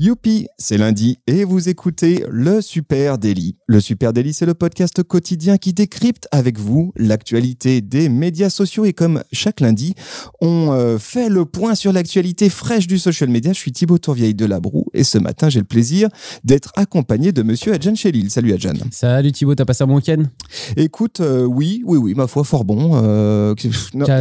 Youpi, 0.00 0.46
c'est 0.58 0.78
lundi 0.78 1.18
et 1.26 1.42
vous 1.42 1.68
écoutez 1.68 2.24
le 2.30 2.60
Super 2.60 3.18
Daily. 3.18 3.56
Le 3.66 3.80
Super 3.80 4.12
Daily, 4.12 4.32
c'est 4.32 4.46
le 4.46 4.54
podcast 4.54 5.02
quotidien 5.02 5.56
qui 5.56 5.72
décrypte 5.72 6.28
avec 6.30 6.56
vous 6.56 6.92
l'actualité 6.94 7.80
des 7.80 8.08
médias 8.08 8.48
sociaux 8.48 8.84
et 8.84 8.92
comme 8.92 9.24
chaque 9.32 9.58
lundi, 9.58 9.94
on 10.40 10.70
euh, 10.70 10.98
fait 10.98 11.28
le 11.28 11.46
point 11.46 11.74
sur 11.74 11.92
l'actualité 11.92 12.48
fraîche 12.48 12.86
du 12.86 12.96
social 12.96 13.28
media. 13.28 13.52
Je 13.52 13.58
suis 13.58 13.72
Thibaut 13.72 13.98
Tourvieille 13.98 14.36
de 14.36 14.44
Labroue 14.44 14.86
et 14.94 15.02
ce 15.02 15.18
matin, 15.18 15.48
j'ai 15.48 15.58
le 15.58 15.64
plaisir 15.64 16.08
d'être 16.44 16.70
accompagné 16.76 17.32
de 17.32 17.42
monsieur 17.42 17.72
Adjan 17.72 17.96
Chelil. 17.96 18.30
Salut 18.30 18.52
Adjan. 18.52 18.74
Salut 18.92 19.32
Thibaut, 19.32 19.56
t'as 19.56 19.64
passé 19.64 19.82
un 19.82 19.88
bon 19.88 19.96
week-end? 19.96 20.22
Écoute, 20.76 21.18
euh, 21.18 21.42
oui, 21.42 21.82
oui, 21.84 21.98
oui, 21.98 22.14
ma 22.14 22.28
foi, 22.28 22.44
fort 22.44 22.64
bon. 22.64 22.92
Euh. 23.02 23.52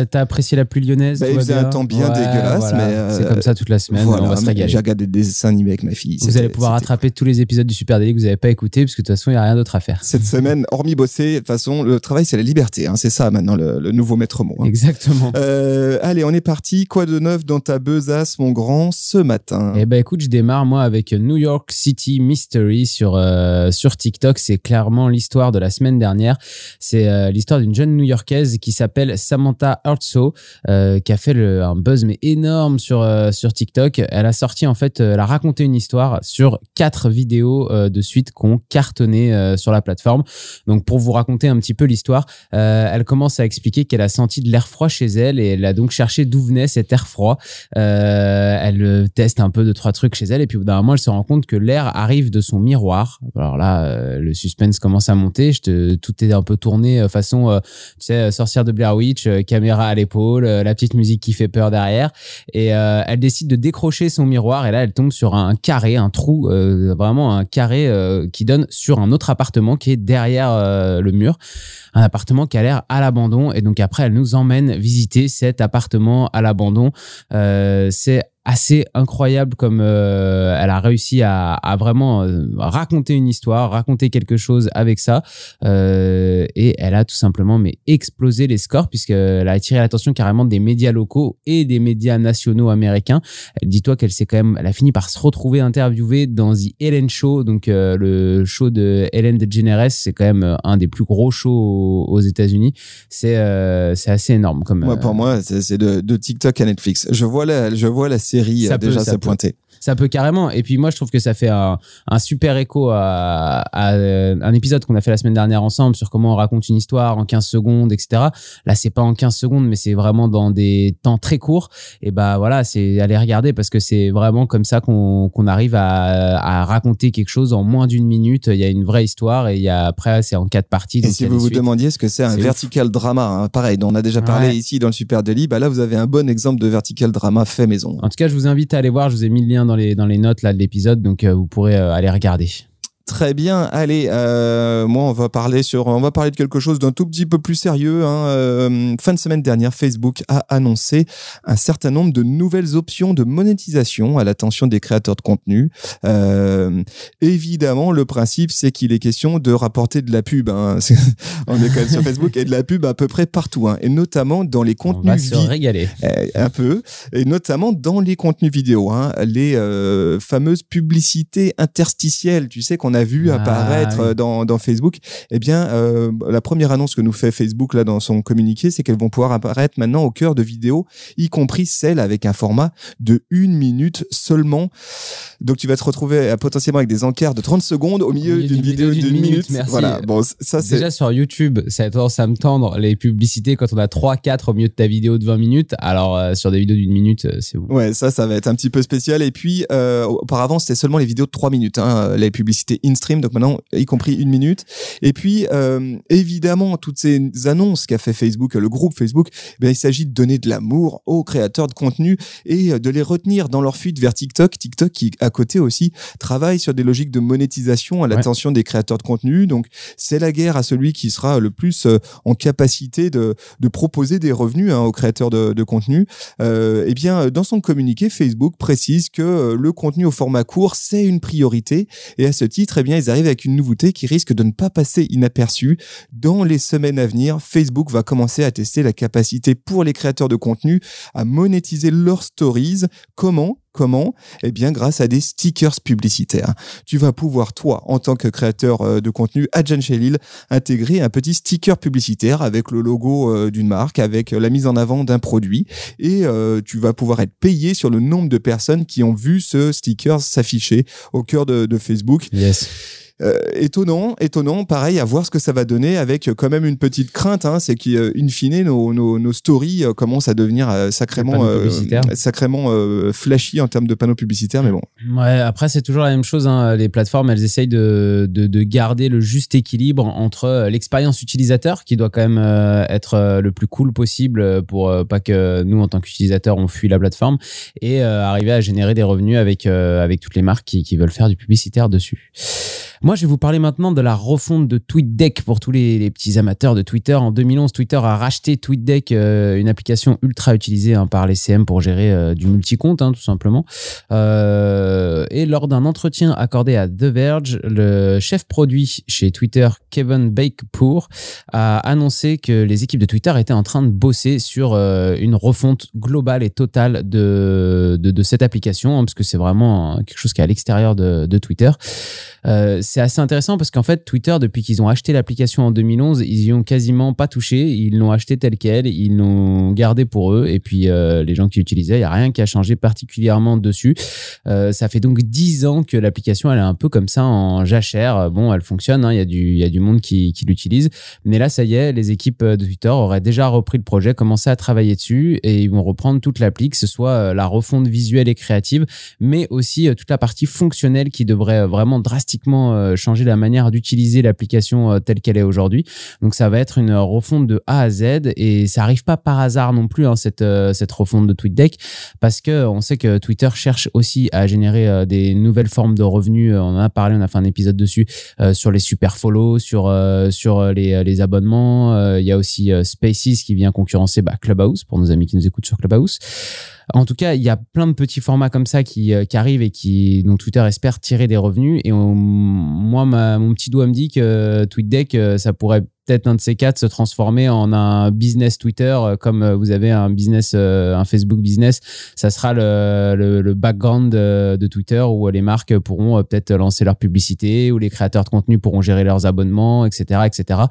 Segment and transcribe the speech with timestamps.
[0.09, 2.77] T'as apprécié la pluie lyonnaise Bah, il faisait un temps bien Ouais, dégueulasse, voilà.
[2.77, 4.05] mais, euh, c'est comme ça toute la semaine.
[4.05, 4.71] Voilà, on va se régaler.
[4.71, 6.17] J'ai regardé des dessins animés avec ma fille.
[6.21, 8.83] Vous allez pouvoir rattraper tous les épisodes du Super Daily que vous n'avez pas écouté
[8.85, 10.03] parce que de toute façon il n'y a rien d'autre à faire.
[10.03, 12.87] Cette semaine, hormis bosser, de toute façon, le travail, c'est la liberté.
[12.87, 14.55] Hein, c'est ça maintenant le, le nouveau maître mot.
[14.59, 14.65] hein.
[14.65, 15.31] Exactement.
[15.35, 16.85] Euh, allez, on est parti.
[16.85, 19.73] Quoi de neuf dans ta besace, mon grand, ce matin?
[19.77, 24.39] Eh ben écoute, je démarre moi avec New York City Mystery sur euh, sur TikTok.
[24.39, 26.37] C'est clairement l'histoire de la semaine dernière.
[26.79, 30.33] C'est euh, l'histoire d'une jeune New-Yorkaise qui s'appelle Samantha Herzog,
[31.03, 34.01] qui a fait le, un buzz mais énorme sur sur TikTok.
[34.09, 38.01] Elle a sorti en fait, elle a raconté une histoire sur quatre vidéos euh, de
[38.01, 40.23] suite qui ont cartonné euh, sur la plateforme.
[40.67, 44.09] Donc pour vous raconter un petit peu l'histoire, euh, elle commence à expliquer qu'elle a
[44.09, 47.07] senti de l'air froid chez elle et elle a donc cherché d'où venait cet air
[47.07, 47.37] froid.
[47.71, 50.93] Elle teste un peu de trois trucs chez elle et puis au bout d'un moment
[50.93, 53.19] elle se rend compte que l'air arrive de son miroir.
[53.35, 55.51] Alors là le suspense commence à monter,
[56.01, 60.45] tout est un peu tourné façon tu sais sorcière de Blair Witch, caméra à l'épaule,
[60.45, 62.11] la petite musique qui fait peur derrière
[62.53, 66.09] et elle décide de décrocher son miroir et là elle tombe sur un carré, un
[66.09, 70.51] trou euh, vraiment un carré euh, qui donne sur un autre appartement qui est derrière
[70.51, 71.37] euh, le mur.
[71.93, 75.61] Un appartement qui a l'air à l'abandon et donc après elle nous emmène visiter cet
[75.61, 76.91] appartement à l'abandon.
[77.31, 83.71] C'est assez incroyable comme euh, elle a réussi à, à vraiment euh, raconter une histoire,
[83.71, 85.21] raconter quelque chose avec ça.
[85.65, 90.45] Euh, et elle a tout simplement mais explosé les scores puisqu'elle a attiré l'attention carrément
[90.45, 93.19] des médias locaux et des médias nationaux américains.
[93.63, 97.09] Dis-toi qu'elle s'est quand même, elle a fini par se retrouver interviewée dans The Ellen
[97.09, 99.91] Show, donc le show de Ellen DeGeneres.
[99.91, 102.73] C'est quand même un des plus gros shows aux, États-Unis.
[103.09, 103.35] C'est
[103.95, 104.79] c'est assez énorme comme.
[104.79, 107.07] Moi, Pour moi, c'est c'est de, de TikTok à Netflix.
[107.11, 108.36] Je vois la, je vois la série
[108.67, 109.19] Ça euh, déjà ça se peut.
[109.19, 109.55] pointer.
[109.79, 110.49] Ça peut carrément.
[110.49, 114.35] Et puis moi, je trouve que ça fait un, un super écho à, à, euh,
[114.41, 117.17] un épisode qu'on a fait la semaine dernière ensemble sur comment on raconte une histoire
[117.17, 118.23] en 15 secondes, etc.
[118.65, 121.69] Là, c'est pas en 15 secondes, mais c'est vraiment dans des temps très courts.
[122.01, 126.61] Et bah voilà, c'est aller regarder parce que c'est vraiment comme ça qu'on arrive à,
[126.61, 128.47] à raconter quelque chose en moins d'une minute.
[128.47, 130.99] Il y a une vraie histoire et il y a après, c'est en quatre parties.
[130.99, 132.41] Et si vous vous demandiez ce que c'est un ouf.
[132.41, 134.55] vertical drama, hein, pareil, dont on a déjà parlé Ouais.
[134.55, 137.45] ici dans le Super Daily, bah là vous avez un bon exemple de vertical drama
[137.45, 137.97] fait maison.
[138.01, 139.09] En tout cas, je vous invite à aller voir.
[139.09, 141.47] Je vous ai mis le lien dans les, notes là, de l'épisode, donc euh, vous
[141.47, 142.49] pourrez euh, aller regarder.
[143.07, 143.61] Très bien.
[143.71, 147.05] Allez, euh, moi, on va parler sur, on va parler de quelque chose d'un tout
[147.05, 148.03] petit peu plus sérieux.
[148.03, 148.27] Hein.
[148.27, 151.05] Euh, fin de semaine dernière, Facebook a annoncé
[151.45, 155.69] un certain nombre de nouvelles options de monétisation à l'attention des créateurs de contenu.
[156.03, 156.83] Euh,
[157.21, 160.49] évidemment, le principe, c'est qu'il est question de rapporter de la pub.
[160.49, 160.77] Hein.
[161.47, 163.77] On est quand même sur Facebook et de la pub à peu près partout, hein.
[163.81, 165.87] et notamment dans les On va contenus se régaler.
[166.03, 166.81] euh, un peu,
[167.13, 172.93] et notamment dans les contenus vidéo, hein, les euh, fameuses publicités interstitielles, tu sais qu'on
[172.93, 174.05] a vu Ah, apparaître oui.
[174.07, 174.97] euh, dans, dans Facebook.
[175.31, 178.83] Eh bien, euh, la première annonce que nous fait Facebook là dans son communiqué, c'est
[178.83, 180.85] qu'elles vont pouvoir apparaître maintenant au cœur de vidéos,
[181.17, 184.69] y compris celles avec un format de une minute seulement.
[185.41, 188.35] Donc tu vas te retrouver euh, potentiellement avec des encarts de 30 secondes au milieu
[188.37, 189.49] milieu d'une vidéo d'une minute.
[189.49, 189.69] merci.
[189.69, 193.55] Voilà, bon, ça c'est Déjà sur YouTube, ça a tendance à me tendre les publicités
[193.55, 195.75] quand on a 3-4 au milieu de ta vidéo de 20 minutes.
[195.79, 197.73] Alors euh, sur des vidéos d'une minute, c'est bon.
[197.75, 199.21] Ouais, ça, ça va être un petit peu spécial.
[199.21, 203.21] Et puis, euh, auparavant, c'était seulement les vidéos de 3 minutes, hein, les publicités in-stream,
[203.21, 204.65] donc maintenant, y compris une minute.
[205.01, 209.69] Et puis, euh, évidemment, toutes ces annonces qu'a fait Facebook, le groupe Facebook, eh bien,
[209.69, 213.49] il s'agit de donner de l'amour aux créateurs de contenu et euh, de les retenir
[213.49, 214.57] dans leur fuite vers TikTok.
[214.57, 218.97] TikTok qui, à côté aussi, travaille sur des logiques de monétisation à l'attention des créateurs
[218.97, 219.47] de contenu.
[219.47, 219.67] Donc,
[219.97, 224.19] c'est la guerre à celui qui sera le plus euh, en capacité de, de proposer
[224.19, 226.07] des revenus hein, aux créateurs de, de contenu.
[226.41, 231.05] Euh, eh bien, dans son communiqué, Facebook précise que le contenu au format court, c'est
[231.05, 231.87] une priorité.
[232.17, 234.51] Et à ce titre, eh bien, ils arrivent avec une nouveauté qui risque de ne
[234.51, 235.77] pas passer inaperçue.
[236.11, 240.29] Dans les semaines à venir, Facebook va commencer à tester la capacité pour les créateurs
[240.29, 240.79] de contenu
[241.13, 242.83] à monétiser leurs stories.
[243.15, 244.15] Comment Comment?
[244.41, 246.55] Eh bien, grâce à des stickers publicitaires.
[246.87, 250.17] Tu vas pouvoir, toi, en tant que créateur euh, de contenu, à Jan Shelil,
[250.49, 254.65] intégrer un petit sticker publicitaire avec le logo euh, d'une marque, avec euh, la mise
[254.65, 255.67] en avant d'un produit.
[255.99, 256.23] Et
[256.65, 260.19] tu vas pouvoir être payé sur le nombre de personnes qui ont vu ce sticker
[260.21, 262.29] s'afficher au cœur de, Facebook.
[263.19, 266.77] Euh, étonnant, étonnant, pareil, à voir ce que ça va donner avec quand même une
[266.77, 270.91] petite crainte, hein, c'est qu'in fine, nos, nos, nos stories euh, commencent à devenir euh,
[270.91, 271.67] sacrément, euh,
[272.13, 274.81] sacrément euh, flashy en termes de panneaux publicitaires, mais bon.
[275.15, 276.47] Ouais, après, c'est toujours la même chose.
[276.47, 276.75] hein.
[276.75, 281.85] Les plateformes, elles essayent de, de, de garder le juste équilibre entre euh, l'expérience utilisateur,
[281.85, 285.19] qui doit quand même euh, être euh, le plus cool possible euh, pour euh, pas
[285.19, 287.39] que nous, en tant qu'utilisateurs, on fuit la plateforme,
[287.81, 290.97] et euh, arriver à générer des revenus avec, euh, avec toutes les marques qui, qui
[290.97, 292.31] veulent faire du publicitaire dessus.
[293.01, 296.39] Moi, je vais vous parler maintenant de la refonte de TweetDeck pour tous les, petits
[296.39, 297.13] amateurs de Twitter.
[297.13, 301.65] En 2011, Twitter a racheté TweetDeck, euh, une application ultra utilisée hein, par les CM
[301.65, 303.65] pour gérer euh, du multicompte, hein, tout simplement.
[304.11, 310.29] Euh, et lors d'un entretien accordé à The Verge, le chef produit chez Twitter, Kevin
[310.29, 311.09] Bakepour,
[311.51, 315.35] a annoncé que les équipes de Twitter étaient en train de bosser sur euh, une
[315.35, 320.41] refonte globale et totale de, cette application, hein, parce que c'est vraiment quelque chose qui
[320.41, 321.69] est à l'extérieur de, Twitter.
[322.87, 326.45] C'est assez intéressant parce qu'en fait, Twitter, depuis qu'ils ont acheté l'application en 2011, ils
[326.45, 327.67] y ont quasiment pas touché.
[327.69, 330.47] Ils l'ont acheté tel quel, ils l'ont gardé pour eux.
[330.47, 333.57] Et puis, euh, les gens qui l'utilisaient, il n'y a rien qui a changé particulièrement
[333.57, 333.93] dessus.
[334.47, 337.65] Euh, ça fait donc 10 ans que l'application, elle est un peu comme ça en
[337.65, 338.31] jachère.
[338.31, 340.89] Bon, elle fonctionne, hein, il y, a du- y a du monde qui, qui l'utilise.
[341.25, 344.49] Mais là, ça y est, les équipes de Twitter auraient déjà repris le projet, commencé
[344.49, 347.87] à travailler dessus et ils vont reprendre toute l'appli, que ce soit euh, la refonte
[347.87, 348.85] visuelle et créative,
[349.19, 354.21] mais aussi toute la partie fonctionnelle qui devrait vraiment drastiquement euh, changer la manière d'utiliser
[354.21, 355.85] l'application euh, telle qu'elle est aujourd'hui.
[356.21, 359.39] Donc ça va être une refonte de A à Z et ça arrive pas par
[359.39, 361.77] hasard non plus hein, cette euh, cette refonte de TweetDeck
[362.19, 366.53] parce que on sait que Twitter cherche aussi à générer des nouvelles formes de revenus.
[366.53, 368.05] On en a parlé, on a fait un épisode dessus
[368.53, 369.93] sur les super follow, sur
[370.29, 372.17] sur les, les abonnements.
[372.17, 375.47] Il y a aussi Spaces qui vient concurrencer bah, Clubhouse pour nos amis qui nous
[375.47, 376.19] écoutent sur Clubhouse.
[376.93, 379.61] En tout cas, il y a plein de petits formats comme ça qui, euh, arrivent
[379.61, 381.81] et qui, dont Twitter espère tirer des revenus.
[381.83, 386.35] Et moi, ma- mon petit doigt me dit que TweetDeck, euh, ça pourrait peut-être un
[386.35, 390.09] de ces quatre se transformer en un business Twitter, euh, comme euh, vous avez un
[390.09, 391.81] business, euh, un Facebook business.
[392.15, 396.85] Ça sera le, le, le background de, de Twitter où les marques pourront peut-être lancer
[396.85, 400.61] leur publicité, où les créateurs de contenu pourront gérer leurs abonnements, etc., etc.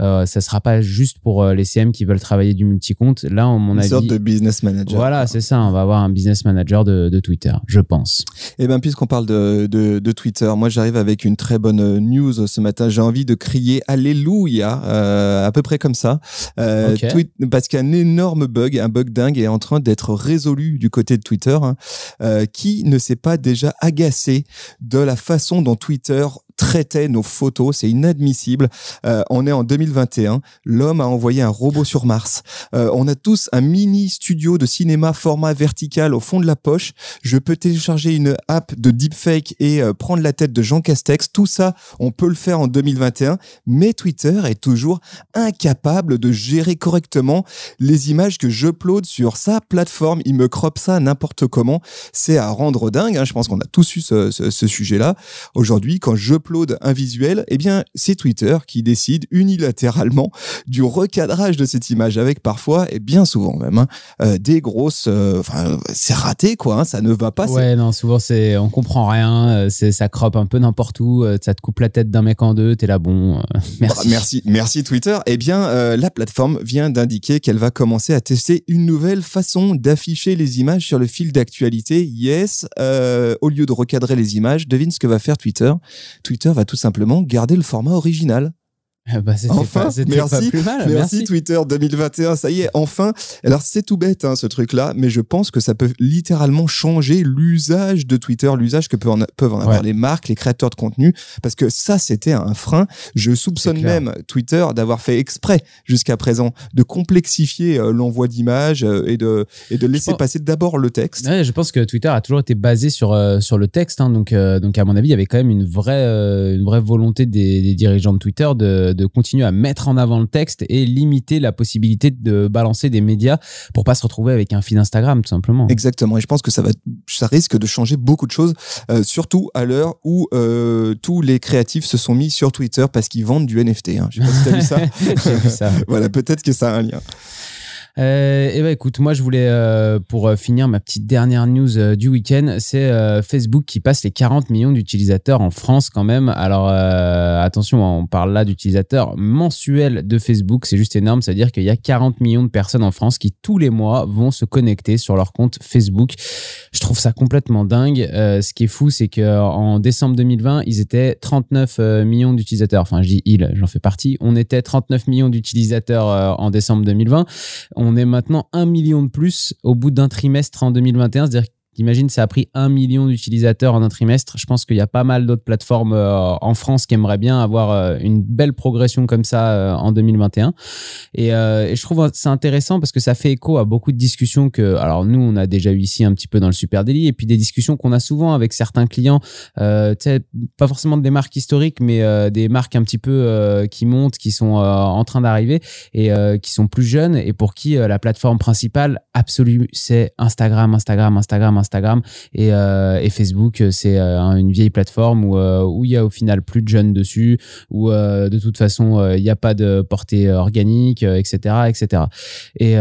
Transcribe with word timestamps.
Euh, 0.00 0.24
ça 0.26 0.40
sera 0.40 0.60
pas 0.60 0.80
juste 0.80 1.18
pour 1.18 1.44
les 1.46 1.64
CM 1.64 1.92
qui 1.92 2.04
veulent 2.04 2.20
travailler 2.20 2.54
du 2.54 2.64
multicompte. 2.64 3.24
Là, 3.24 3.46
en 3.46 3.58
mon 3.58 3.74
Une 3.74 3.80
avis, 3.80 3.88
sorte 3.90 4.06
de 4.06 4.18
business 4.18 4.62
manager. 4.62 4.96
voilà, 4.98 5.26
c'est 5.26 5.40
ça. 5.42 5.60
On 5.60 5.70
va 5.72 5.82
avoir 5.82 6.02
un 6.02 6.08
business 6.10 6.44
manager 6.44 6.84
de, 6.84 7.10
de 7.10 7.20
Twitter, 7.20 7.52
je 7.66 7.80
pense. 7.80 8.24
Eh 8.58 8.66
bien, 8.66 8.80
puisqu'on 8.80 9.06
parle 9.06 9.26
de, 9.26 9.66
de, 9.66 9.98
de 9.98 10.12
Twitter, 10.12 10.50
moi 10.56 10.70
j'arrive 10.70 10.96
avec 10.96 11.24
une 11.24 11.36
très 11.36 11.58
bonne 11.58 11.98
news 11.98 12.46
ce 12.46 12.60
matin. 12.60 12.88
J'ai 12.88 13.02
envie 13.02 13.24
de 13.26 13.34
crier 13.34 13.82
Alléluia, 13.88 14.80
euh, 14.86 15.46
à 15.46 15.52
peu 15.52 15.62
près 15.62 15.78
comme 15.78 15.94
ça. 15.94 16.20
Euh, 16.58 16.96
tweet- 17.10 17.32
parce 17.50 17.68
qu'un 17.68 17.92
énorme 17.92 18.46
bug, 18.46 18.78
un 18.78 18.88
bug 18.88 19.10
dingue, 19.10 19.38
est 19.38 19.48
en 19.48 19.58
train 19.58 19.80
d'être 19.80 20.14
résolu 20.14 20.78
du 20.78 20.90
côté 20.90 21.16
de 21.16 21.22
Twitter. 21.22 21.58
hein. 21.62 21.76
Euh, 22.22 22.46
qui 22.46 22.84
ne 22.84 22.98
s'est 22.98 23.16
pas 23.16 23.36
déjà 23.36 23.74
agacé 23.80 24.44
de 24.80 24.98
la 24.98 25.16
façon 25.16 25.62
dont 25.62 25.76
Twitter 25.76 26.26
traitait 26.56 27.08
nos 27.08 27.22
photos 27.22 27.78
C'est 27.78 27.90
inadmissible. 27.90 28.68
Euh, 29.04 29.22
on 29.30 29.46
est 29.46 29.52
en 29.52 29.64
2021. 29.64 30.40
L'homme 30.64 31.00
a 31.00 31.06
envoyé 31.06 31.42
un 31.42 31.48
robot 31.48 31.84
sur 31.84 32.06
Mars. 32.06 32.42
Euh, 32.74 32.90
on 32.92 33.06
a 33.08 33.14
tous 33.14 33.48
un 33.52 33.60
mini 33.60 34.08
studio 34.08 34.58
de 34.58 34.66
cinéma 34.66 35.12
format 35.12 35.52
vertical 35.54 36.14
au 36.14 36.20
fond 36.20 36.40
de 36.40 36.46
la 36.46 36.56
poche. 36.56 36.92
Je 37.22 37.38
peux 37.38 37.56
télécharger 37.56 38.14
une 38.14 38.36
app 38.48 38.74
de 38.78 38.90
deepfake 38.90 39.54
et 39.60 39.82
euh, 39.82 39.92
prendre 39.92 40.22
la 40.22 40.32
tête 40.32 40.52
de 40.52 40.62
Jean 40.62 40.80
Castex. 40.80 41.32
Tout 41.32 41.46
ça, 41.46 41.74
on 41.98 42.10
peut 42.10 42.28
le 42.28 42.34
faire 42.34 42.60
en 42.60 42.66
2021. 42.66 43.38
Mais 43.66 43.92
Twitter 43.92 44.40
est 44.46 44.60
toujours 44.60 45.00
incapable 45.34 46.18
de 46.18 46.32
gérer 46.32 46.76
correctement 46.76 47.44
les 47.78 48.10
images 48.10 48.38
que 48.38 48.48
j'upload 48.48 49.06
sur 49.06 49.36
sa 49.36 49.60
plateforme. 49.60 50.20
Il 50.24 50.34
me 50.34 50.48
croppe 50.48 50.78
ça 50.78 51.00
n'importe 51.00 51.46
comment. 51.46 51.80
C'est 52.12 52.38
à 52.38 52.48
rendre 52.48 52.90
dingue. 52.90 53.16
hein. 53.16 53.24
Je 53.24 53.32
pense 53.32 53.48
qu'on 53.48 53.60
a 53.60 53.66
tous 53.66 53.96
eu 53.96 54.00
ce, 54.00 54.30
sujet-là. 54.66 55.14
Aujourd'hui, 55.54 56.00
quand 56.00 56.16
j'upload 56.46 56.78
un 56.80 56.92
visuel, 56.92 57.44
eh 57.48 57.58
bien, 57.58 57.82
c'est 57.94 58.14
Twitter 58.14 58.56
qui 58.66 58.82
décide 58.82 59.26
unilatéralement 59.32 60.30
du 60.68 60.82
recadrage 60.82 61.56
de 61.56 61.64
cette 61.64 61.90
image 61.90 62.18
avec 62.18 62.40
parfois, 62.40 62.86
et 62.92 63.00
bien 63.00 63.24
souvent 63.24 63.56
même, 63.56 63.78
hein, 63.78 63.88
euh, 64.22 64.38
des 64.38 64.60
grosses... 64.60 65.06
euh, 65.08 65.40
Enfin, 65.40 65.78
c'est 65.92 66.14
raté, 66.14 66.56
quoi. 66.56 66.80
hein. 66.80 66.84
Ça 66.84 67.00
ne 67.00 67.12
va 67.12 67.30
pas. 67.32 67.46
Ouais, 67.50 67.74
non, 67.76 67.90
souvent 67.92 68.18
c'est, 68.18 68.56
on 68.56 68.68
comprend 68.70 69.08
rien. 69.08 69.48
euh, 69.48 69.68
C'est, 69.70 69.90
ça 69.92 70.08
croppe 70.08 70.36
un 70.36 70.46
peu 70.46 70.58
n'importe 70.58 71.00
où. 71.00 71.24
Ça 71.42 71.52
te 71.54 71.60
coupe 71.60 71.80
la 71.80 71.88
tête 71.88 72.10
d'un 72.10 72.22
mec 72.22 72.40
en 72.42 72.54
deux. 72.54 72.76
T'es 72.76 72.86
là, 72.86 72.98
bon, 72.98 73.38
euh, 73.38 73.42
merci. 73.80 73.96
Bah, 73.96 74.02
merci, 74.10 74.42
merci 74.46 74.84
Twitter. 74.84 75.18
Eh 75.26 75.36
bien, 75.36 75.96
la 75.96 76.10
plateforme 76.10 76.58
vient 76.62 76.90
d'indiquer 76.90 77.40
qu'elle 77.40 77.58
va 77.58 77.70
commencer 77.70 78.14
à 78.14 78.20
tester 78.20 78.64
une 78.68 78.86
nouvelle 78.86 79.22
façon 79.22 79.74
d'afficher 79.74 80.36
les 80.36 80.60
images 80.60 80.86
sur 80.86 80.98
le 80.98 81.06
fil 81.06 81.32
d'actualité. 81.32 82.04
Yes, 82.06 82.66
au 82.78 83.48
lieu 83.48 83.66
de 83.66 83.72
recadrer 83.72 84.14
les 84.16 84.36
images, 84.36 84.68
devine 84.68 84.90
ce 84.90 84.98
que 84.98 85.06
va 85.06 85.18
faire 85.18 85.36
Twitter. 85.36 85.72
Twitter 86.22 86.35
va 86.44 86.64
tout 86.64 86.76
simplement 86.76 87.22
garder 87.22 87.56
le 87.56 87.62
format 87.62 87.92
original. 87.92 88.52
Bah, 89.24 89.36
c'était 89.36 89.52
Enfin, 89.54 89.84
pas, 89.84 89.90
merci, 90.08 90.30
pas 90.30 90.50
plus 90.50 90.62
mal. 90.62 90.78
Merci, 90.88 90.92
Merci. 90.94 91.24
Twitter 91.24 91.58
2021, 91.68 92.36
ça 92.36 92.50
y 92.50 92.62
est, 92.62 92.70
enfin. 92.74 93.12
Alors 93.44 93.62
c'est 93.62 93.82
tout 93.82 93.96
bête 93.96 94.24
hein, 94.24 94.34
ce 94.36 94.46
truc-là, 94.46 94.94
mais 94.96 95.10
je 95.10 95.20
pense 95.20 95.50
que 95.50 95.60
ça 95.60 95.74
peut 95.74 95.90
littéralement 96.00 96.66
changer 96.66 97.22
l'usage 97.24 98.06
de 98.06 98.16
Twitter, 98.16 98.50
l'usage 98.58 98.88
que 98.88 98.96
peuvent 98.96 99.12
en, 99.12 99.24
peuvent 99.36 99.52
en 99.54 99.60
avoir 99.60 99.76
Ouais. 99.80 99.82
les 99.86 99.92
marques, 99.92 100.28
les 100.28 100.34
créateurs 100.34 100.70
de 100.70 100.74
contenu, 100.74 101.14
parce 101.42 101.54
que 101.54 101.68
ça 101.68 101.98
c'était 101.98 102.32
un 102.32 102.54
frein. 102.54 102.86
Je 103.14 103.34
soupçonne 103.34 103.80
même 103.80 104.12
Twitter 104.26 104.66
d'avoir 104.74 105.00
fait 105.00 105.18
exprès 105.18 105.60
jusqu'à 105.84 106.16
présent 106.16 106.52
de 106.74 106.82
complexifier 106.82 107.78
euh, 107.78 107.92
l'envoi 107.92 108.26
d'images 108.28 108.84
euh, 108.84 109.04
et 109.06 109.16
de 109.16 109.46
et 109.70 109.78
de 109.78 109.86
laisser 109.86 110.10
pense- 110.12 110.18
passer 110.18 110.38
d'abord 110.40 110.78
le 110.78 110.90
texte. 110.90 111.26
Ouais, 111.26 111.44
je 111.44 111.52
pense 111.52 111.72
que 111.72 111.80
Twitter 111.84 112.08
a 112.08 112.20
toujours 112.20 112.40
été 112.40 112.54
basé 112.54 112.90
sur 112.90 113.12
euh, 113.12 113.40
sur 113.40 113.56
le 113.58 113.68
texte, 113.68 114.00
hein, 114.00 114.10
donc 114.10 114.34
donc 114.34 114.78
à 114.78 114.84
mon 114.84 114.96
avis, 114.96 115.08
il 115.08 115.10
y 115.10 115.14
avait 115.14 115.26
quand 115.26 115.36
même 115.38 115.50
une 115.50 115.64
vraie 115.64 116.04
une 116.54 116.64
vraie 116.64 116.80
volonté 116.80 117.26
des, 117.26 117.62
des 117.62 117.74
dirigeants 117.74 118.12
de 118.12 118.18
Twitter 118.18 118.48
de 118.56 118.92
de 118.96 119.06
continuer 119.06 119.44
à 119.44 119.52
mettre 119.52 119.88
en 119.88 119.96
avant 119.96 120.20
le 120.20 120.26
texte 120.26 120.64
et 120.68 120.86
limiter 120.86 121.40
la 121.40 121.52
possibilité 121.52 122.10
de 122.10 122.48
balancer 122.48 122.90
des 122.90 123.00
médias 123.00 123.38
pour 123.74 123.84
pas 123.84 123.94
se 123.94 124.02
retrouver 124.02 124.32
avec 124.32 124.52
un 124.52 124.62
feed 124.62 124.78
Instagram 124.78 125.22
tout 125.22 125.28
simplement. 125.28 125.68
Exactement. 125.68 126.18
Et 126.18 126.20
je 126.20 126.26
pense 126.26 126.42
que 126.42 126.50
ça 126.50 126.62
va, 126.62 126.70
ça 127.06 127.26
risque 127.26 127.56
de 127.56 127.66
changer 127.66 127.96
beaucoup 127.96 128.26
de 128.26 128.32
choses, 128.32 128.54
euh, 128.90 129.02
surtout 129.02 129.50
à 129.54 129.64
l'heure 129.64 129.94
où 130.04 130.28
euh, 130.34 130.94
tous 130.94 131.22
les 131.22 131.38
créatifs 131.38 131.84
se 131.84 131.96
sont 131.96 132.14
mis 132.14 132.30
sur 132.30 132.52
Twitter 132.52 132.86
parce 132.92 133.08
qu'ils 133.08 133.24
vendent 133.24 133.46
du 133.46 133.62
NFT. 133.62 133.90
Hein. 134.00 134.08
Je 134.10 134.22
sais 134.22 134.26
pas 134.26 134.32
si 134.32 134.44
t'as 134.44 134.56
vu 134.56 134.62
ça. 134.62 134.76
Vu 135.36 135.50
ça. 135.50 135.72
voilà, 135.88 136.08
peut-être 136.08 136.42
que 136.42 136.52
ça 136.52 136.74
a 136.74 136.78
un 136.78 136.82
lien. 136.82 137.00
Euh, 137.98 138.50
et 138.52 138.62
bah 138.62 138.70
écoute, 138.70 138.98
moi 138.98 139.14
je 139.14 139.22
voulais 139.22 139.46
euh, 139.48 139.98
pour 139.98 140.28
euh, 140.28 140.36
finir 140.36 140.68
ma 140.68 140.80
petite 140.80 141.06
dernière 141.06 141.46
news 141.46 141.78
euh, 141.78 141.96
du 141.96 142.08
week-end, 142.08 142.56
c'est 142.58 142.90
Facebook 143.22 143.64
qui 143.64 143.80
passe 143.80 144.04
les 144.04 144.10
40 144.10 144.50
millions 144.50 144.72
d'utilisateurs 144.72 145.40
en 145.40 145.50
France 145.50 145.90
quand 145.90 146.04
même. 146.04 146.28
Alors 146.28 146.68
attention, 146.68 147.84
hein, 147.84 147.98
on 147.98 148.06
parle 148.06 148.32
là 148.32 148.44
d'utilisateurs 148.44 149.16
mensuels 149.16 150.06
de 150.06 150.18
Facebook, 150.18 150.66
c'est 150.66 150.76
juste 150.76 150.96
énorme, 150.96 151.22
c'est-à-dire 151.22 151.52
qu'il 151.52 151.62
y 151.62 151.70
a 151.70 151.76
40 151.76 152.20
millions 152.20 152.42
de 152.42 152.48
personnes 152.48 152.82
en 152.82 152.90
France 152.90 153.18
qui 153.18 153.32
tous 153.32 153.58
les 153.58 153.70
mois 153.70 154.06
vont 154.06 154.30
se 154.30 154.44
connecter 154.44 154.98
sur 154.98 155.16
leur 155.16 155.32
compte 155.32 155.58
Facebook. 155.62 156.14
Je 156.72 156.80
trouve 156.80 156.98
ça 156.98 157.12
complètement 157.12 157.64
dingue. 157.64 158.08
Ce 158.12 158.52
qui 158.54 158.64
est 158.64 158.68
fou, 158.68 158.90
c'est 158.90 159.08
que 159.08 159.40
en 159.40 159.78
décembre 159.78 160.16
2020, 160.16 160.62
ils 160.66 160.80
étaient 160.80 161.14
39 161.14 161.76
euh, 161.78 162.04
millions 162.04 162.34
d'utilisateurs. 162.34 162.82
Enfin, 162.82 163.02
je 163.02 163.08
dis 163.08 163.22
ils, 163.24 163.50
j'en 163.54 163.66
fais 163.66 163.80
partie. 163.80 164.16
On 164.20 164.36
était 164.36 164.62
39 164.62 165.06
millions 165.06 165.28
d'utilisateurs 165.28 166.38
en 166.38 166.50
décembre 166.50 166.84
2020 166.84 167.26
on 167.85 167.85
est 167.94 168.06
maintenant 168.06 168.48
un 168.52 168.66
million 168.66 169.02
de 169.02 169.08
plus 169.08 169.54
au 169.62 169.74
bout 169.74 169.92
d'un 169.92 170.08
trimestre 170.08 170.62
en 170.62 170.70
2021. 170.72 171.26
C'est-à-dire 171.26 171.50
T'imagines, 171.76 172.08
ça 172.08 172.22
a 172.22 172.26
pris 172.26 172.48
un 172.54 172.70
million 172.70 173.06
d'utilisateurs 173.06 173.74
en 173.74 173.82
un 173.82 173.90
trimestre. 173.90 174.38
Je 174.38 174.46
pense 174.46 174.64
qu'il 174.64 174.78
y 174.78 174.80
a 174.80 174.86
pas 174.86 175.04
mal 175.04 175.26
d'autres 175.26 175.44
plateformes 175.44 175.92
euh, 175.92 176.34
en 176.40 176.54
France 176.54 176.86
qui 176.86 176.94
aimeraient 176.94 177.18
bien 177.18 177.38
avoir 177.38 177.70
euh, 177.70 177.98
une 178.00 178.22
belle 178.22 178.54
progression 178.54 179.06
comme 179.06 179.24
ça 179.24 179.50
euh, 179.50 179.74
en 179.74 179.92
2021. 179.92 180.54
Et, 181.12 181.28
je 181.28 181.82
trouve 181.82 182.10
c'est 182.14 182.30
intéressant 182.30 182.80
parce 182.80 182.92
que 182.92 183.00
ça 183.00 183.14
fait 183.14 183.32
écho 183.32 183.58
à 183.58 183.66
beaucoup 183.66 183.92
de 183.92 183.98
discussions 183.98 184.48
que, 184.48 184.76
alors 184.76 185.04
nous, 185.04 185.20
on 185.20 185.36
a 185.36 185.46
déjà 185.46 185.70
eu 185.70 185.78
ici 185.78 186.02
un 186.02 186.14
petit 186.14 186.28
peu 186.28 186.40
dans 186.40 186.46
le 186.46 186.54
Super 186.54 186.82
Daily, 186.82 187.08
et 187.08 187.12
puis 187.12 187.26
des 187.26 187.36
discussions 187.36 187.76
qu'on 187.76 187.92
a 187.92 188.00
souvent 188.00 188.32
avec 188.32 188.54
certains 188.54 188.86
clients, 188.86 189.20
pas 189.56 190.66
forcément 190.66 190.96
des 190.96 191.10
marques 191.10 191.36
historiques, 191.36 191.80
mais 191.80 192.30
des 192.30 192.48
marques 192.48 192.74
un 192.74 192.84
petit 192.84 192.98
peu 192.98 193.66
qui 193.70 193.84
montent, 193.84 194.16
qui 194.16 194.32
sont 194.32 194.54
en 194.54 195.04
train 195.04 195.20
d'arriver 195.20 195.60
et 195.92 196.10
qui 196.40 196.52
sont 196.52 196.68
plus 196.68 196.84
jeunes 196.84 197.16
et 197.16 197.34
pour 197.34 197.52
qui 197.54 197.74
la 197.74 197.98
plateforme 197.98 198.38
principale 198.38 199.00
absolue, 199.12 199.68
c'est 199.72 200.12
Instagram, 200.16 200.74
Instagram, 200.74 201.16
Instagram, 201.18 201.58
Instagram 201.58 201.65
et, 202.34 202.52
euh, 202.52 203.00
et 203.00 203.10
Facebook, 203.10 203.62
c'est 203.70 203.98
euh, 203.98 204.18
une 204.36 204.52
vieille 204.52 204.70
plateforme 204.70 205.24
où 205.24 205.36
euh, 205.36 205.62
où 205.64 205.84
il 205.84 205.90
y 205.90 205.96
a 205.96 206.04
au 206.04 206.10
final 206.10 206.42
plus 206.42 206.62
de 206.62 206.68
jeunes 206.68 206.92
dessus, 206.92 207.38
où 207.70 207.90
de 207.90 208.38
toute 208.38 208.58
façon 208.58 209.12
il 209.14 209.22
n'y 209.22 209.30
a 209.30 209.36
pas 209.36 209.54
de 209.54 209.82
portée 209.82 210.30
organique, 210.30 211.02
etc., 211.02 211.68
etc. 211.68 212.04
Et, 212.58 212.76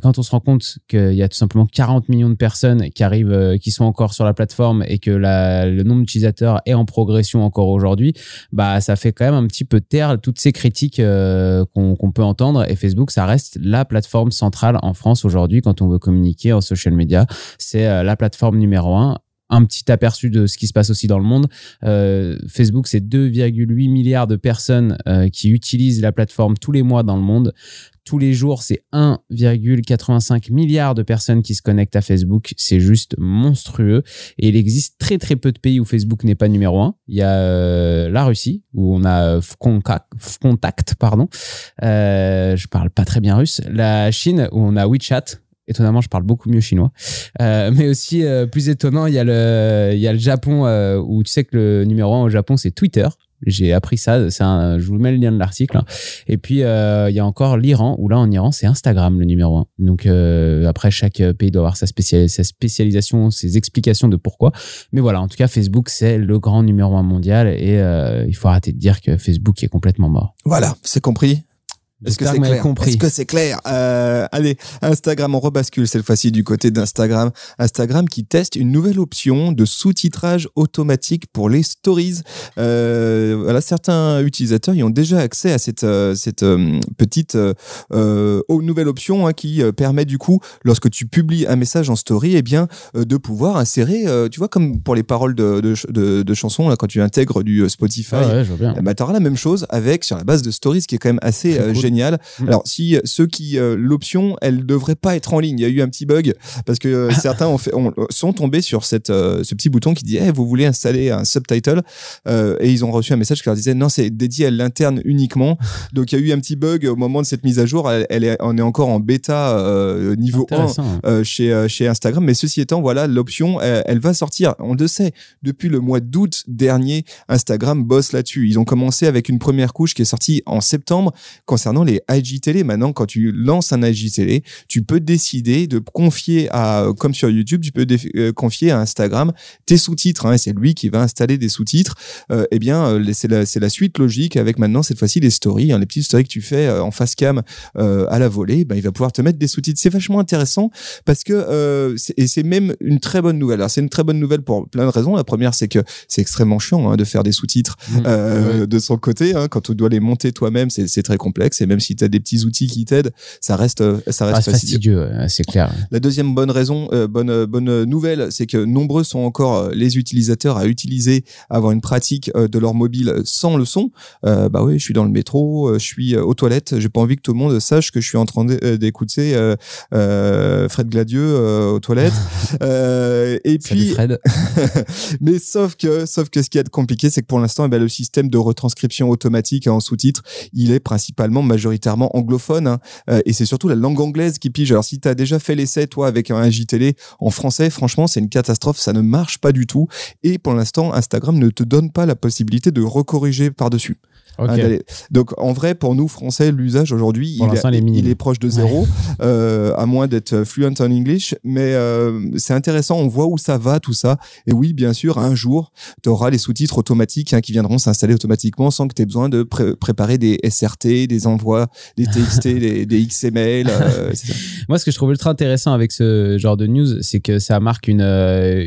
quand 0.00 0.18
on 0.18 0.22
se 0.22 0.30
rend 0.30 0.40
compte 0.40 0.78
qu'il 0.88 1.14
y 1.14 1.22
a 1.22 1.28
tout 1.28 1.36
simplement 1.36 1.66
40 1.66 2.08
millions 2.08 2.30
de 2.30 2.34
personnes 2.34 2.90
qui 2.90 3.02
arrivent, 3.02 3.58
qui 3.60 3.70
sont 3.70 3.84
encore 3.84 4.14
sur 4.14 4.24
la 4.24 4.32
plateforme 4.32 4.82
et 4.86 4.98
que 4.98 5.10
le 5.10 5.82
nombre 5.82 6.00
d'utilisateurs 6.00 6.60
est 6.66 6.74
en 6.74 6.84
progression 6.84 7.44
encore 7.44 7.68
aujourd'hui, 7.68 8.14
bah 8.52 8.80
ça 8.80 8.96
fait 8.96 9.12
quand 9.12 9.26
même 9.26 9.34
un 9.34 9.46
petit 9.46 9.64
peu 9.64 9.80
taire 9.80 10.18
toutes 10.20 10.40
ces 10.40 10.52
critiques 10.52 11.00
qu'on 11.00 12.12
peut 12.14 12.22
entendre. 12.22 12.68
Et 12.70 12.76
Facebook, 12.76 13.10
ça 13.10 13.26
reste 13.26 13.58
la 13.60 13.84
plateforme 13.84 14.30
centrale 14.30 14.78
en 14.82 14.94
France 14.94 15.24
aujourd'hui 15.24 15.60
quand 15.60 15.82
on 15.82 15.88
veut 15.88 15.98
communiquer 15.98 16.52
en 16.52 16.60
social 16.60 16.94
media. 16.94 17.26
C'est 17.58 18.02
la 18.02 18.16
plateforme 18.20 18.58
numéro 18.58 18.94
un. 18.94 19.18
Un 19.52 19.64
petit 19.64 19.90
aperçu 19.90 20.30
de 20.30 20.46
ce 20.46 20.58
qui 20.58 20.68
se 20.68 20.72
passe 20.72 20.90
aussi 20.90 21.08
dans 21.08 21.18
le 21.18 21.24
monde. 21.24 21.48
Euh, 21.84 22.38
Facebook, 22.46 22.86
c'est 22.86 23.00
2,8 23.00 23.90
milliards 23.90 24.28
de 24.28 24.36
personnes 24.36 24.96
euh, 25.08 25.28
qui 25.28 25.50
utilisent 25.50 26.02
la 26.02 26.12
plateforme 26.12 26.56
tous 26.56 26.70
les 26.70 26.82
mois 26.82 27.02
dans 27.02 27.16
le 27.16 27.22
monde. 27.22 27.52
Tous 28.04 28.18
les 28.18 28.32
jours, 28.32 28.62
c'est 28.62 28.84
1,85 28.92 30.52
milliard 30.52 30.94
de 30.94 31.02
personnes 31.02 31.42
qui 31.42 31.54
se 31.54 31.62
connectent 31.62 31.96
à 31.96 32.00
Facebook. 32.02 32.52
C'est 32.58 32.78
juste 32.78 33.16
monstrueux. 33.18 34.04
Et 34.38 34.48
il 34.48 34.56
existe 34.56 34.98
très 34.98 35.18
très 35.18 35.34
peu 35.34 35.50
de 35.50 35.58
pays 35.58 35.80
où 35.80 35.84
Facebook 35.84 36.22
n'est 36.22 36.36
pas 36.36 36.46
numéro 36.46 36.80
un. 36.80 36.94
Il 37.08 37.16
y 37.16 37.22
a 37.22 37.34
euh, 37.34 38.08
la 38.10 38.24
Russie, 38.24 38.62
où 38.74 38.94
on 38.94 39.04
a 39.04 39.40
Fcontact, 39.40 40.94
pardon. 40.96 41.28
Je 41.82 42.66
parle 42.68 42.90
pas 42.90 43.04
très 43.04 43.20
bien 43.20 43.34
russe. 43.34 43.62
La 43.68 44.10
Chine, 44.12 44.48
où 44.52 44.60
on 44.60 44.76
a 44.76 44.86
WeChat. 44.86 45.40
Étonnamment, 45.70 46.00
je 46.00 46.08
parle 46.08 46.24
beaucoup 46.24 46.50
mieux 46.50 46.60
chinois. 46.60 46.90
Euh, 47.40 47.70
mais 47.72 47.88
aussi, 47.88 48.24
euh, 48.24 48.44
plus 48.46 48.68
étonnant, 48.68 49.06
il 49.06 49.14
y 49.14 49.18
a 49.18 49.24
le, 49.24 49.90
il 49.94 50.00
y 50.00 50.08
a 50.08 50.12
le 50.12 50.18
Japon, 50.18 50.66
euh, 50.66 50.98
où 50.98 51.22
tu 51.22 51.30
sais 51.30 51.44
que 51.44 51.56
le 51.56 51.84
numéro 51.84 52.12
un 52.14 52.22
au 52.24 52.28
Japon, 52.28 52.56
c'est 52.56 52.72
Twitter. 52.72 53.06
J'ai 53.46 53.72
appris 53.72 53.96
ça. 53.96 54.28
Je 54.28 54.84
vous 54.86 54.96
mets 54.96 55.12
le 55.12 55.16
lien 55.16 55.32
de 55.32 55.38
l'article. 55.38 55.78
hein. 55.78 55.84
Et 56.26 56.36
puis, 56.36 56.56
il 56.56 56.60
y 57.14 57.18
a 57.18 57.24
encore 57.24 57.56
l'Iran, 57.56 57.96
où 57.98 58.08
là, 58.08 58.18
en 58.18 58.30
Iran, 58.30 58.50
c'est 58.52 58.66
Instagram 58.66 59.18
le 59.18 59.24
numéro 59.24 59.56
un. 59.58 59.66
Donc, 59.78 60.06
après, 60.66 60.90
chaque 60.90 61.22
pays 61.38 61.50
doit 61.50 61.60
avoir 61.62 61.76
sa, 61.78 61.86
spécial- 61.86 62.28
sa 62.28 62.44
spécialisation, 62.44 63.30
ses 63.30 63.56
explications 63.56 64.08
de 64.08 64.16
pourquoi. 64.16 64.52
Mais 64.92 65.00
voilà, 65.00 65.22
en 65.22 65.28
tout 65.28 65.38
cas, 65.38 65.48
Facebook, 65.48 65.88
c'est 65.88 66.18
le 66.18 66.38
grand 66.38 66.62
numéro 66.62 66.96
un 66.96 67.02
mondial. 67.02 67.48
Et 67.48 67.80
il 68.28 68.34
faut 68.36 68.48
arrêter 68.48 68.72
de 68.72 68.78
dire 68.78 69.00
que 69.00 69.16
Facebook 69.16 69.62
est 69.62 69.68
complètement 69.68 70.10
mort. 70.10 70.34
Voilà, 70.44 70.74
c'est 70.82 71.00
compris. 71.00 71.40
Est-ce 72.06 72.16
que 72.18 72.24
c'est 72.32 72.38
clair. 72.48 72.62
Est-ce 72.88 72.96
que 72.98 73.08
c'est 73.08 73.26
clair 73.26 73.60
Euh, 73.66 74.26
Allez, 74.32 74.56
Instagram, 74.82 75.34
on 75.34 75.40
rebascule 75.40 75.86
cette 75.86 76.04
fois-ci 76.04 76.32
du 76.32 76.44
côté 76.44 76.70
d'Instagram. 76.70 77.30
Instagram 77.58 78.08
qui 78.08 78.24
teste 78.24 78.56
une 78.56 78.70
nouvelle 78.72 78.98
option 78.98 79.52
de 79.52 79.64
sous-titrage 79.64 80.48
automatique 80.56 81.24
pour 81.32 81.48
les 81.50 81.62
stories. 81.62 82.20
Euh, 82.58 83.38
voilà, 83.42 83.60
certains 83.60 84.22
utilisateurs 84.22 84.74
y 84.74 84.82
ont 84.82 84.90
déjà 84.90 85.18
accès 85.18 85.52
à 85.52 85.58
cette, 85.58 85.84
euh, 85.84 86.14
cette 86.14 86.42
euh, 86.42 86.78
petite 86.96 87.36
euh, 87.92 88.42
nouvelle 88.50 88.88
option 88.88 89.26
hein, 89.26 89.32
qui 89.32 89.62
permet 89.76 90.04
du 90.04 90.18
coup, 90.18 90.40
lorsque 90.64 90.90
tu 90.90 91.06
publies 91.06 91.46
un 91.46 91.56
message 91.56 91.90
en 91.90 91.96
story, 91.96 92.36
eh 92.36 92.42
bien, 92.42 92.68
de 92.94 93.16
pouvoir 93.16 93.56
insérer, 93.56 94.04
tu 94.30 94.38
vois, 94.38 94.48
comme 94.48 94.80
pour 94.80 94.94
les 94.94 95.02
paroles 95.02 95.34
de, 95.34 95.60
de, 95.60 95.74
ch- 95.74 95.86
de- 95.90 96.22
de 96.22 96.34
chansons, 96.34 96.68
là, 96.68 96.76
quand 96.76 96.86
tu 96.86 97.00
intègres 97.00 97.42
du 97.42 97.68
Spotify. 97.68 98.16
Ah 98.16 98.28
ouais, 98.28 98.44
je 98.44 98.48
vois 98.50 98.58
bien. 98.58 98.74
Eh 98.78 98.82
ben, 98.82 98.94
tu 98.94 99.02
auras 99.02 99.12
la 99.12 99.20
même 99.20 99.36
chose 99.36 99.66
avec 99.70 100.04
sur 100.04 100.16
la 100.16 100.24
base 100.24 100.42
de 100.42 100.50
stories, 100.50 100.82
qui 100.82 100.94
est 100.94 100.98
quand 100.98 101.08
même 101.08 101.18
assez 101.22 101.58
cool. 101.58 101.74
Génial. 101.90 102.18
Mm. 102.38 102.48
Alors, 102.48 102.62
si 102.66 102.96
euh, 102.96 103.00
ceux 103.04 103.26
qui 103.26 103.58
euh, 103.58 103.76
l'option, 103.76 104.36
elle 104.40 104.64
devrait 104.66 104.94
pas 104.94 105.16
être 105.16 105.34
en 105.34 105.40
ligne. 105.40 105.58
Il 105.58 105.62
y 105.62 105.64
a 105.64 105.68
eu 105.68 105.80
un 105.82 105.88
petit 105.88 106.06
bug 106.06 106.34
parce 106.66 106.78
que 106.78 106.88
euh, 106.88 107.10
certains 107.20 107.48
ont 107.48 107.58
fait, 107.58 107.74
ont- 107.74 107.92
sont 108.10 108.32
tombés 108.32 108.60
sur 108.60 108.84
cette 108.84 109.10
euh, 109.10 109.42
ce 109.44 109.54
petit 109.54 109.68
bouton 109.68 109.94
qui 109.94 110.04
dit 110.04 110.18
Eh, 110.18 110.30
vous 110.30 110.46
voulez 110.46 110.66
installer 110.66 111.10
un 111.10 111.24
subtitle 111.24 111.82
et 112.28 112.70
ils 112.70 112.84
ont 112.84 112.90
reçu 112.92 113.12
un 113.12 113.16
message 113.16 113.40
qui 113.42 113.46
leur 113.48 113.56
disait 113.56 113.74
non, 113.74 113.88
c'est 113.88 114.10
dédié 114.10 114.46
à 114.46 114.50
l'interne 114.50 115.00
uniquement. 115.04 115.58
Donc, 115.92 116.12
il 116.12 116.18
y 116.18 116.22
a 116.22 116.26
eu 116.26 116.32
un 116.32 116.38
petit 116.40 116.56
bug 116.56 116.86
au 116.86 116.96
moment 116.96 117.20
de 117.22 117.26
cette 117.26 117.44
mise 117.44 117.58
à 117.58 117.66
jour. 117.66 117.90
Elle, 117.90 118.06
elle 118.10 118.24
est, 118.24 118.36
on 118.40 118.56
est 118.56 118.62
encore 118.62 118.88
en 118.88 119.00
bêta 119.00 119.56
niveau 120.16 120.46
1 120.50 120.54
Intéressant. 120.54 120.84
euh, 121.06 121.24
chez, 121.24 121.66
chez 121.68 121.86
Instagram. 121.88 122.24
Mais 122.24 122.34
ceci 122.34 122.60
étant, 122.60 122.80
voilà, 122.80 123.06
l'option, 123.06 123.60
elle, 123.60 123.82
elle 123.86 123.98
va 123.98 124.14
sortir. 124.14 124.54
On 124.58 124.74
le 124.74 124.86
sait, 124.86 125.12
depuis 125.42 125.68
le 125.68 125.80
mois 125.80 126.00
d'août 126.00 126.44
dernier, 126.48 127.04
Instagram 127.28 127.82
bosse 127.84 128.12
là-dessus. 128.12 128.48
Ils 128.48 128.58
ont 128.58 128.64
commencé 128.64 129.06
avec 129.06 129.28
une 129.28 129.38
première 129.38 129.72
couche 129.72 129.94
qui 129.94 130.02
est 130.02 130.06
sortie 130.06 130.42
en 130.46 130.60
septembre 130.60 131.12
concernant 131.46 131.79
les 131.84 132.00
IGTV. 132.10 132.64
Maintenant, 132.64 132.92
quand 132.92 133.06
tu 133.06 133.32
lances 133.32 133.72
un 133.72 133.82
IGTV, 133.82 134.42
tu 134.68 134.82
peux 134.82 135.00
décider 135.00 135.66
de 135.66 135.78
confier 135.78 136.48
à, 136.50 136.86
comme 136.98 137.14
sur 137.14 137.30
YouTube, 137.30 137.60
tu 137.62 137.72
peux 137.72 137.86
euh, 138.16 138.32
confier 138.32 138.70
à 138.70 138.80
Instagram 138.80 139.32
tes 139.66 139.76
sous-titres. 139.76 140.26
Hein, 140.26 140.34
et 140.34 140.38
c'est 140.38 140.52
lui 140.56 140.74
qui 140.74 140.88
va 140.88 141.02
installer 141.02 141.38
des 141.38 141.48
sous-titres. 141.48 141.94
Euh, 142.32 142.44
eh 142.50 142.58
bien, 142.58 142.84
euh, 142.86 143.04
c'est 143.12 143.28
la, 143.60 143.68
suite 143.68 143.98
logique 143.98 144.36
avec 144.36 144.58
maintenant, 144.58 144.82
cette 144.82 144.98
fois-ci, 144.98 145.20
les 145.20 145.30
stories. 145.30 145.72
hein, 145.72 145.78
les 145.78 145.86
petites 145.86 146.04
stories 146.04 146.24
que 146.24 146.28
tu 146.28 146.42
fais 146.42 146.66
euh, 146.66 146.82
en 146.82 146.90
face 146.90 147.14
cam 147.14 147.42
euh, 147.76 148.06
à 148.10 148.18
la 148.18 148.28
volée, 148.28 148.64
ben, 148.64 148.74
il 148.76 148.82
va 148.82 148.92
pouvoir 148.92 149.12
te 149.12 149.22
mettre 149.22 149.38
des 149.38 149.46
sous-titres. 149.48 149.80
C'est 149.80 149.90
vachement 149.90 150.18
intéressant 150.20 150.70
parce 151.04 151.24
que 151.24 151.32
euh, 151.32 151.96
c'est- 151.96 152.14
et 152.16 152.26
c'est 152.26 152.42
même 152.42 152.74
une 152.80 153.00
très 153.00 153.22
bonne 153.22 153.38
nouvelle. 153.38 153.60
Alors 153.60 153.70
c'est 153.70 153.80
une 153.80 153.88
très 153.88 154.04
bonne 154.04 154.18
nouvelle 154.18 154.42
pour 154.42 154.68
plein 154.68 154.84
de 154.84 154.90
raisons. 154.90 155.16
La 155.16 155.24
première, 155.24 155.54
c'est 155.54 155.68
que 155.68 155.78
c'est 156.08 156.20
extrêmement 156.20 156.58
chiant 156.58 156.90
hein, 156.90 156.96
de 156.96 157.04
faire 157.04 157.22
des 157.22 157.32
sous-titres 157.32 157.76
Mm. 157.90 158.02
euh, 158.06 158.66
de 158.66 158.78
son 158.78 158.96
côté. 158.96 159.32
Quand 159.50 159.60
tu 159.60 159.74
dois 159.74 159.88
les 159.88 160.00
monter 160.00 160.32
toi-même, 160.32 160.70
c'est 160.70 160.86
c'est 160.88 161.02
très 161.02 161.16
complexe. 161.16 161.60
Et 161.60 161.66
même 161.70 161.80
si 161.80 161.94
tu 161.96 162.04
as 162.04 162.08
des 162.08 162.20
petits 162.20 162.44
outils 162.44 162.66
qui 162.66 162.84
t'aident, 162.84 163.12
ça 163.40 163.56
reste 163.56 163.80
euh, 163.80 164.00
ça 164.08 164.26
Ah, 164.28 164.34
reste 164.34 164.46
c'est 164.46 164.50
fastidieux. 164.50 165.08
c'est 165.28 165.44
clair. 165.44 165.72
La 165.90 166.00
deuxième 166.00 166.34
bonne 166.34 166.50
raison, 166.50 166.88
euh, 166.92 167.06
bonne 167.06 167.30
euh, 167.30 167.46
bonne 167.46 167.84
nouvelle, 167.84 168.28
c'est 168.30 168.46
que 168.46 168.58
nombreux 168.58 169.04
sont 169.04 169.20
encore 169.20 169.70
les 169.70 169.96
utilisateurs 169.96 170.56
à 170.56 170.66
utiliser, 170.66 171.24
à 171.48 171.56
avoir 171.56 171.72
une 171.72 171.80
pratique 171.80 172.30
de 172.34 172.58
leur 172.58 172.74
mobile 172.74 173.14
sans 173.24 173.56
le 173.56 173.64
son. 173.64 173.90
Euh, 174.26 174.48
bah 174.48 174.62
oui, 174.64 174.78
je 174.78 174.84
suis 174.84 174.94
dans 174.94 175.04
le 175.04 175.10
métro, 175.10 175.72
je 175.74 175.84
suis 175.84 176.16
aux 176.16 176.34
toilettes, 176.34 176.78
j'ai 176.78 176.88
pas 176.88 177.00
envie 177.00 177.16
que 177.16 177.22
tout 177.22 177.32
le 177.32 177.38
monde 177.38 177.58
sache 177.60 177.92
que 177.92 178.00
je 178.00 178.08
suis 178.08 178.18
en 178.18 178.26
train 178.26 178.44
d'écouter 178.44 179.34
euh, 179.94 180.68
Fred 180.68 180.88
Gladieux 180.88 181.36
aux 181.74 181.80
toilettes. 181.80 182.12
Et 183.44 183.58
puis, 183.62 183.90
Fred. 183.90 184.18
mais 185.20 185.38
sauf 185.38 185.76
que, 185.76 186.04
sauf 186.06 186.28
que 186.30 186.42
ce 186.42 186.50
qui 186.50 186.58
est 186.58 186.68
compliqué, 186.68 187.10
c'est 187.10 187.22
que 187.22 187.26
pour 187.26 187.38
l'instant, 187.40 187.66
eh 187.66 187.68
ben, 187.68 187.80
le 187.80 187.88
système 187.88 188.28
de 188.28 188.38
retranscription 188.38 189.08
automatique 189.08 189.66
en 189.68 189.80
sous-titres, 189.80 190.22
il 190.52 190.72
est 190.72 190.80
principalement 190.80 191.42
majoritairement 191.42 191.59
anglophone, 191.66 192.66
hein. 192.66 192.78
Euh, 193.08 193.20
et 193.24 193.32
c'est 193.32 193.46
surtout 193.46 193.68
la 193.68 193.74
langue 193.74 194.00
anglaise 194.00 194.38
qui 194.38 194.50
pige. 194.50 194.72
Alors, 194.72 194.84
si 194.84 195.00
tu 195.00 195.08
as 195.08 195.14
déjà 195.14 195.38
fait 195.38 195.54
l'essai, 195.54 195.86
toi, 195.86 196.06
avec 196.06 196.30
un 196.30 196.48
JTL 196.48 196.94
en 197.18 197.30
français, 197.30 197.70
franchement, 197.70 198.06
c'est 198.06 198.20
une 198.20 198.28
catastrophe, 198.28 198.78
ça 198.78 198.92
ne 198.92 199.00
marche 199.00 199.38
pas 199.38 199.52
du 199.52 199.66
tout. 199.66 199.88
Et 200.22 200.38
pour 200.38 200.54
l'instant, 200.54 200.92
Instagram 200.92 201.38
ne 201.38 201.50
te 201.50 201.62
donne 201.62 201.90
pas 201.90 202.06
la 202.06 202.16
possibilité 202.16 202.70
de 202.70 202.82
recorriger 202.82 203.50
par-dessus. 203.50 203.98
Donc 205.10 205.32
en 205.38 205.52
vrai, 205.52 205.74
pour 205.74 205.94
nous 205.94 206.08
Français, 206.08 206.52
l'usage 206.52 206.92
aujourd'hui, 206.92 207.36
il, 207.36 207.40
est 207.54 207.60
il 207.98 208.08
proche 208.14 208.38
de 208.38 208.48
zéro, 208.48 208.86
euh, 209.22 209.74
à 209.76 209.86
moins 209.86 210.06
d'être 210.06 210.44
fluent 210.44 210.66
en 210.66 210.72
English. 210.90 211.34
Mais 211.44 211.74
euh, 211.74 212.20
c'est 212.36 212.54
intéressant, 212.54 212.96
on 212.98 213.08
voit 213.08 213.26
où 213.26 213.38
ça 213.38 213.58
va 213.58 213.80
tout 213.80 213.92
ça. 213.92 214.18
Et 214.46 214.52
oui, 214.52 214.72
bien 214.72 214.92
sûr, 214.92 215.18
un 215.18 215.34
jour, 215.34 215.72
tu 216.02 216.08
auras 216.08 216.30
les 216.30 216.38
sous-titres 216.38 216.78
automatiques 216.78 217.32
hein, 217.34 217.40
qui 217.40 217.52
viendront 217.52 217.78
s'installer 217.78 218.14
automatiquement 218.14 218.70
sans 218.70 218.88
que 218.88 218.94
tu 218.94 219.02
aies 219.02 219.06
besoin 219.06 219.28
de 219.28 219.42
pré- 219.42 219.76
préparer 219.76 220.18
des 220.18 220.38
SRT, 220.48 221.06
des 221.06 221.26
envois 221.26 221.68
des 221.96 222.04
TXT, 222.06 222.42
des, 222.58 222.86
des 222.86 223.06
XML. 223.06 223.66
euh. 223.68 224.12
Moi, 224.68 224.78
ce 224.78 224.84
que 224.84 224.90
je 224.90 224.96
trouve 224.96 225.10
ultra 225.10 225.30
intéressant 225.30 225.72
avec 225.72 225.92
ce 225.92 226.36
genre 226.38 226.56
de 226.56 226.66
news, 226.66 227.02
c'est 227.02 227.20
que 227.20 227.38
ça 227.38 227.60
marque 227.60 227.88
une, 227.88 228.02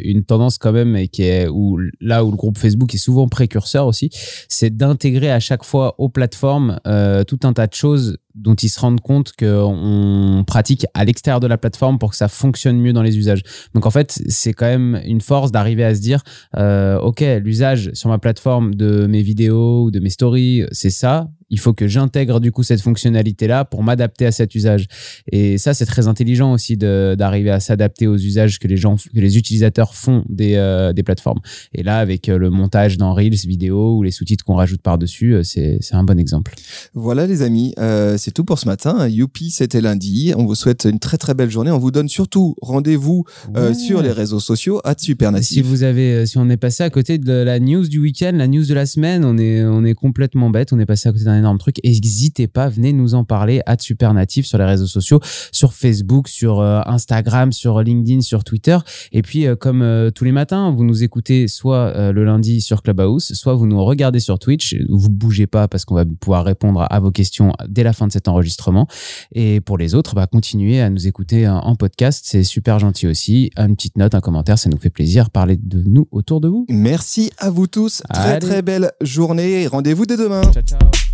une 0.03 0.23
tendance 0.23 0.57
quand 0.57 0.71
même 0.71 0.95
et 0.95 1.07
qui 1.07 1.23
est 1.23 1.47
où 1.47 1.79
là 2.01 2.23
où 2.25 2.31
le 2.31 2.37
groupe 2.37 2.57
Facebook 2.57 2.93
est 2.93 2.97
souvent 2.97 3.27
précurseur 3.27 3.87
aussi, 3.87 4.09
c'est 4.49 4.75
d'intégrer 4.75 5.31
à 5.31 5.39
chaque 5.39 5.62
fois 5.65 5.95
aux 5.97 6.09
plateformes 6.09 6.79
euh, 6.87 7.23
tout 7.23 7.39
un 7.43 7.53
tas 7.53 7.67
de 7.67 7.73
choses 7.73 8.17
dont 8.35 8.55
ils 8.55 8.69
se 8.69 8.79
rendent 8.79 9.01
compte 9.01 9.33
qu'on 9.37 10.43
pratique 10.45 10.85
à 10.93 11.05
l'extérieur 11.05 11.39
de 11.39 11.47
la 11.47 11.57
plateforme 11.57 11.99
pour 11.99 12.11
que 12.11 12.15
ça 12.15 12.27
fonctionne 12.27 12.79
mieux 12.79 12.93
dans 12.93 13.03
les 13.03 13.17
usages. 13.17 13.43
Donc 13.73 13.85
en 13.85 13.91
fait, 13.91 14.21
c'est 14.27 14.53
quand 14.53 14.65
même 14.65 15.01
une 15.05 15.21
force 15.21 15.51
d'arriver 15.51 15.83
à 15.83 15.95
se 15.95 16.01
dire, 16.01 16.23
euh, 16.57 16.99
ok, 16.99 17.23
l'usage 17.41 17.91
sur 17.93 18.09
ma 18.09 18.17
plateforme 18.17 18.75
de 18.75 19.05
mes 19.05 19.21
vidéos 19.21 19.83
ou 19.83 19.91
de 19.91 19.99
mes 19.99 20.09
stories, 20.09 20.63
c'est 20.71 20.89
ça. 20.89 21.29
Il 21.49 21.59
faut 21.59 21.73
que 21.73 21.87
j'intègre 21.87 22.39
du 22.39 22.51
coup 22.51 22.63
cette 22.63 22.81
fonctionnalité-là 22.81 23.63
pour 23.63 23.83
m'adapter 23.83 24.25
à 24.25 24.31
cet 24.31 24.55
usage. 24.55 24.87
Et 25.31 25.59
ça, 25.59 25.75
c'est 25.75 25.85
très 25.85 26.07
intelligent 26.07 26.51
aussi 26.51 26.77
d'arriver 26.77 27.51
à 27.51 27.59
s'adapter 27.59 28.07
aux 28.07 28.17
usages 28.17 28.57
que 28.57 28.67
les 28.67 28.77
gens, 28.77 28.95
que 28.95 29.19
les 29.19 29.37
utilisateurs 29.37 29.93
font 29.93 30.25
des, 30.29 30.55
euh, 30.55 30.93
des 30.93 31.03
plateformes. 31.03 31.41
Et 31.75 31.83
là, 31.83 31.99
avec 31.99 32.27
euh, 32.27 32.39
le 32.39 32.49
montage 32.49 32.97
dans 32.97 33.13
Reels 33.13 33.35
vidéo 33.45 33.97
ou 33.97 34.01
les 34.01 34.09
sous-titres 34.09 34.43
qu'on 34.43 34.55
rajoute 34.55 34.81
par-dessus, 34.81 35.35
c'est 35.43 35.79
un 35.91 36.03
bon 36.03 36.17
exemple. 36.17 36.55
Voilà 36.95 37.27
les 37.27 37.43
amis, 37.43 37.75
c'est 38.23 38.31
tout 38.31 38.45
pour 38.45 38.57
ce 38.57 38.65
matin. 38.67 39.05
Youpi, 39.09 39.51
c'était 39.51 39.81
lundi. 39.81 40.33
On 40.37 40.45
vous 40.45 40.55
souhaite 40.55 40.85
une 40.89 40.97
très 40.99 41.17
très 41.17 41.33
belle 41.33 41.49
journée. 41.49 41.71
On 41.71 41.77
vous 41.77 41.91
donne 41.91 42.07
surtout 42.07 42.55
rendez-vous 42.61 43.25
euh, 43.57 43.69
Ouais. 43.69 43.73
sur 43.73 44.01
les 44.01 44.11
réseaux 44.13 44.39
sociaux 44.39 44.79
à 44.85 44.95
Supernatif. 44.97 45.49
Si 45.49 45.61
vous 45.61 45.83
avez, 45.83 46.13
euh, 46.13 46.25
si 46.25 46.37
on 46.37 46.49
est 46.49 46.55
passé 46.57 46.83
à 46.83 46.89
côté 46.89 47.17
de 47.17 47.33
la 47.33 47.59
news 47.59 47.85
du 47.85 47.99
week-end, 47.99 48.31
la 48.33 48.47
news 48.47 48.65
de 48.65 48.73
la 48.73 48.85
semaine, 48.85 49.25
on 49.25 49.37
est, 49.37 49.61
on 49.65 49.83
est 49.83 49.93
complètement 49.93 50.49
bête. 50.49 50.71
On 50.71 50.79
est 50.79 50.85
passé 50.85 51.09
à 51.09 51.11
côté 51.11 51.25
d'un 51.25 51.37
énorme 51.37 51.57
truc. 51.57 51.81
N'hésitez 51.83 52.47
pas, 52.47 52.69
venez 52.69 52.93
nous 52.93 53.13
en 53.13 53.25
parler 53.25 53.61
à 53.65 53.75
Supernatif 53.77 54.45
sur 54.45 54.57
les 54.57 54.63
réseaux 54.65 54.87
sociaux, 54.87 55.19
sur 55.51 55.73
Facebook, 55.73 56.29
sur 56.29 56.61
euh, 56.61 56.79
Instagram, 56.85 57.51
sur 57.51 57.81
LinkedIn, 57.81 58.21
sur 58.21 58.45
Twitter. 58.45 58.77
Et 59.11 59.21
puis, 59.21 59.47
euh, 59.47 59.57
comme 59.57 59.83
tous 60.15 60.23
les 60.23 60.31
matins, 60.31 60.71
vous 60.71 60.85
nous 60.85 61.03
écoutez 61.03 61.49
soit 61.49 62.11
le 62.13 62.23
lundi 62.23 62.61
sur 62.61 62.83
Clubhouse, 62.83 63.33
soit 63.33 63.53
vous 63.53 63.67
nous 63.67 63.83
regardez 63.83 64.21
sur 64.21 64.39
Twitch. 64.39 64.77
Vous 64.87 65.09
bougez 65.09 65.45
pas 65.47 65.67
parce 65.67 65.83
qu'on 65.83 65.95
va 65.95 66.05
pouvoir 66.05 66.45
répondre 66.45 66.87
à 66.89 66.99
vos 67.01 67.11
questions 67.11 67.51
dès 67.67 67.83
la 67.83 67.91
fin 67.91 68.07
de 68.07 68.12
cet 68.13 68.27
enregistrement. 68.27 68.87
Et 69.33 69.59
pour 69.61 69.77
les 69.77 69.95
autres, 69.95 70.15
bah, 70.15 70.27
continuez 70.27 70.81
à 70.81 70.89
nous 70.89 71.07
écouter 71.07 71.47
en, 71.47 71.57
en 71.57 71.75
podcast. 71.75 72.23
C'est 72.27 72.43
super 72.43 72.79
gentil 72.79 73.07
aussi. 73.07 73.51
Une 73.57 73.75
petite 73.75 73.97
note, 73.97 74.15
un 74.15 74.21
commentaire, 74.21 74.57
ça 74.57 74.69
nous 74.69 74.77
fait 74.77 74.89
plaisir. 74.89 75.29
Parlez 75.29 75.57
de 75.57 75.83
nous 75.85 76.07
autour 76.11 76.39
de 76.39 76.47
vous. 76.47 76.65
Merci 76.69 77.31
à 77.37 77.49
vous 77.49 77.67
tous. 77.67 78.03
Très 78.13 78.39
très 78.39 78.61
belle 78.61 78.91
journée. 79.01 79.67
Rendez-vous 79.67 80.05
dès 80.05 80.17
demain. 80.17 80.43
Ciao, 80.51 80.63
ciao. 80.63 81.12